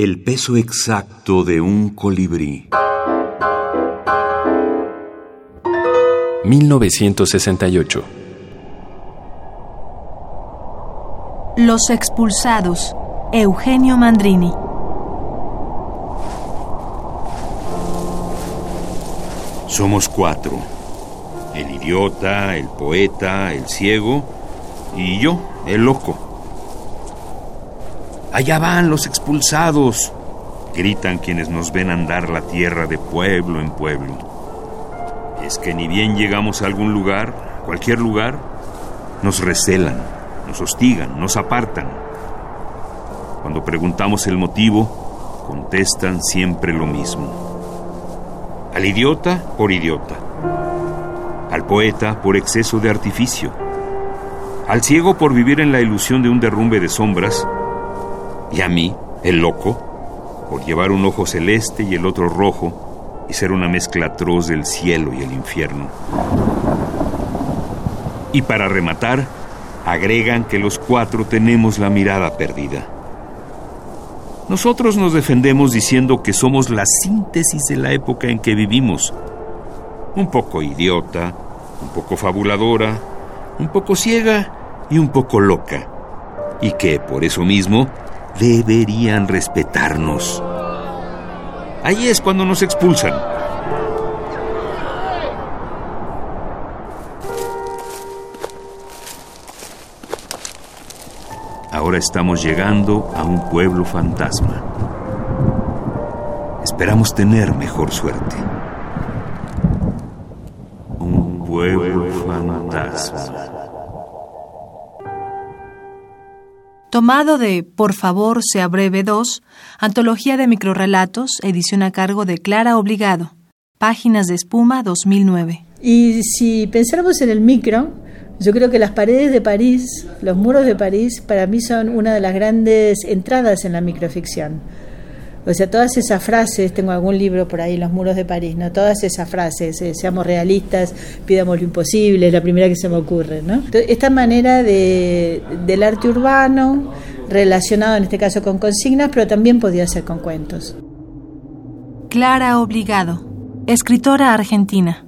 El 0.00 0.22
peso 0.22 0.56
exacto 0.56 1.42
de 1.42 1.60
un 1.60 1.88
colibrí. 1.88 2.68
1968. 6.44 8.04
Los 11.56 11.90
expulsados. 11.90 12.94
Eugenio 13.32 13.96
Mandrini. 13.96 14.52
Somos 19.66 20.08
cuatro. 20.08 20.60
El 21.56 21.72
idiota, 21.72 22.56
el 22.56 22.68
poeta, 22.68 23.52
el 23.52 23.66
ciego 23.66 24.22
y 24.96 25.18
yo, 25.18 25.40
el 25.66 25.84
loco. 25.84 26.27
Allá 28.32 28.58
van 28.58 28.90
los 28.90 29.06
expulsados, 29.06 30.12
gritan 30.74 31.18
quienes 31.18 31.48
nos 31.48 31.72
ven 31.72 31.90
andar 31.90 32.28
la 32.28 32.42
tierra 32.42 32.86
de 32.86 32.98
pueblo 32.98 33.60
en 33.60 33.70
pueblo. 33.70 34.18
Es 35.42 35.58
que 35.58 35.72
ni 35.72 35.88
bien 35.88 36.16
llegamos 36.16 36.60
a 36.60 36.66
algún 36.66 36.92
lugar, 36.92 37.62
cualquier 37.64 37.98
lugar, 37.98 38.38
nos 39.22 39.40
recelan, 39.40 40.02
nos 40.46 40.60
hostigan, 40.60 41.18
nos 41.18 41.38
apartan. 41.38 41.88
Cuando 43.40 43.64
preguntamos 43.64 44.26
el 44.26 44.36
motivo, 44.36 45.44
contestan 45.46 46.22
siempre 46.22 46.74
lo 46.74 46.86
mismo. 46.86 48.70
Al 48.74 48.84
idiota 48.84 49.42
por 49.56 49.72
idiota. 49.72 50.16
Al 51.50 51.64
poeta 51.64 52.20
por 52.20 52.36
exceso 52.36 52.78
de 52.78 52.90
artificio. 52.90 53.52
Al 54.68 54.82
ciego 54.82 55.16
por 55.16 55.32
vivir 55.32 55.60
en 55.60 55.72
la 55.72 55.80
ilusión 55.80 56.22
de 56.22 56.28
un 56.28 56.40
derrumbe 56.40 56.78
de 56.78 56.90
sombras. 56.90 57.48
Y 58.52 58.60
a 58.60 58.68
mí, 58.68 58.94
el 59.22 59.38
loco, 59.38 60.46
por 60.50 60.64
llevar 60.64 60.90
un 60.90 61.04
ojo 61.04 61.26
celeste 61.26 61.82
y 61.82 61.94
el 61.94 62.06
otro 62.06 62.28
rojo 62.28 63.26
y 63.28 63.34
ser 63.34 63.52
una 63.52 63.68
mezcla 63.68 64.06
atroz 64.06 64.48
del 64.48 64.64
cielo 64.64 65.12
y 65.12 65.22
el 65.22 65.32
infierno. 65.32 65.88
Y 68.32 68.42
para 68.42 68.68
rematar, 68.68 69.26
agregan 69.84 70.44
que 70.44 70.58
los 70.58 70.78
cuatro 70.78 71.26
tenemos 71.26 71.78
la 71.78 71.90
mirada 71.90 72.36
perdida. 72.36 72.86
Nosotros 74.48 74.96
nos 74.96 75.12
defendemos 75.12 75.72
diciendo 75.72 76.22
que 76.22 76.32
somos 76.32 76.70
la 76.70 76.84
síntesis 76.86 77.64
de 77.68 77.76
la 77.76 77.92
época 77.92 78.28
en 78.28 78.38
que 78.38 78.54
vivimos. 78.54 79.12
Un 80.16 80.30
poco 80.30 80.62
idiota, 80.62 81.34
un 81.82 81.88
poco 81.90 82.16
fabuladora, 82.16 82.98
un 83.58 83.68
poco 83.68 83.94
ciega 83.94 84.86
y 84.88 84.98
un 84.98 85.08
poco 85.08 85.38
loca. 85.38 85.86
Y 86.62 86.72
que 86.72 86.98
por 86.98 87.24
eso 87.24 87.44
mismo 87.44 87.88
deberían 88.38 89.28
respetarnos. 89.28 90.42
Ahí 91.82 92.08
es 92.08 92.20
cuando 92.20 92.44
nos 92.44 92.62
expulsan. 92.62 93.14
Ahora 101.72 101.98
estamos 101.98 102.42
llegando 102.42 103.10
a 103.14 103.22
un 103.22 103.48
pueblo 103.48 103.84
fantasma. 103.84 104.62
Esperamos 106.62 107.14
tener 107.14 107.54
mejor 107.54 107.90
suerte. 107.90 108.36
Un 110.98 111.44
pueblo 111.46 112.06
fantasma. 112.26 113.57
Tomado 116.98 117.38
de 117.38 117.62
Por 117.62 117.94
favor, 117.94 118.40
sea 118.42 118.66
breve 118.66 119.04
2, 119.04 119.40
Antología 119.78 120.36
de 120.36 120.48
microrelatos, 120.48 121.30
edición 121.44 121.84
a 121.84 121.92
cargo 121.92 122.24
de 122.24 122.38
Clara 122.38 122.76
Obligado. 122.76 123.36
Páginas 123.78 124.26
de 124.26 124.34
espuma 124.34 124.82
2009. 124.82 125.64
Y 125.80 126.24
si 126.24 126.66
pensáramos 126.66 127.20
en 127.20 127.30
el 127.30 127.40
micro, 127.40 127.92
yo 128.40 128.50
creo 128.50 128.68
que 128.68 128.80
las 128.80 128.90
paredes 128.90 129.30
de 129.30 129.40
París, 129.40 130.08
los 130.22 130.36
muros 130.36 130.66
de 130.66 130.74
París, 130.74 131.22
para 131.24 131.46
mí 131.46 131.60
son 131.60 131.88
una 131.88 132.12
de 132.12 132.18
las 132.18 132.34
grandes 132.34 133.04
entradas 133.04 133.64
en 133.64 133.74
la 133.74 133.80
microficción. 133.80 134.60
O 135.48 135.54
sea, 135.54 135.70
todas 135.70 135.96
esas 135.96 136.22
frases, 136.22 136.74
tengo 136.74 136.90
algún 136.90 137.16
libro 137.16 137.48
por 137.48 137.62
ahí, 137.62 137.78
Los 137.78 137.90
muros 137.90 138.16
de 138.16 138.26
París, 138.26 138.54
¿no? 138.54 138.70
Todas 138.70 139.02
esas 139.02 139.30
frases, 139.30 139.80
eh, 139.80 139.94
seamos 139.94 140.26
realistas, 140.26 140.94
pidamos 141.24 141.56
lo 141.56 141.64
imposible, 141.64 142.26
es 142.26 142.32
la 142.34 142.42
primera 142.42 142.68
que 142.68 142.76
se 142.76 142.90
me 142.90 142.96
ocurre, 142.96 143.40
¿no? 143.40 143.62
esta 143.72 144.10
manera 144.10 144.62
de, 144.62 145.42
del 145.64 145.82
arte 145.82 146.08
urbano, 146.08 146.92
relacionado 147.30 147.96
en 147.96 148.02
este 148.02 148.18
caso 148.18 148.42
con 148.42 148.58
consignas, 148.58 149.08
pero 149.10 149.26
también 149.26 149.58
podía 149.58 149.86
ser 149.86 150.04
con 150.04 150.18
cuentos. 150.18 150.76
Clara 152.10 152.60
Obligado, 152.60 153.26
escritora 153.66 154.34
argentina. 154.34 155.06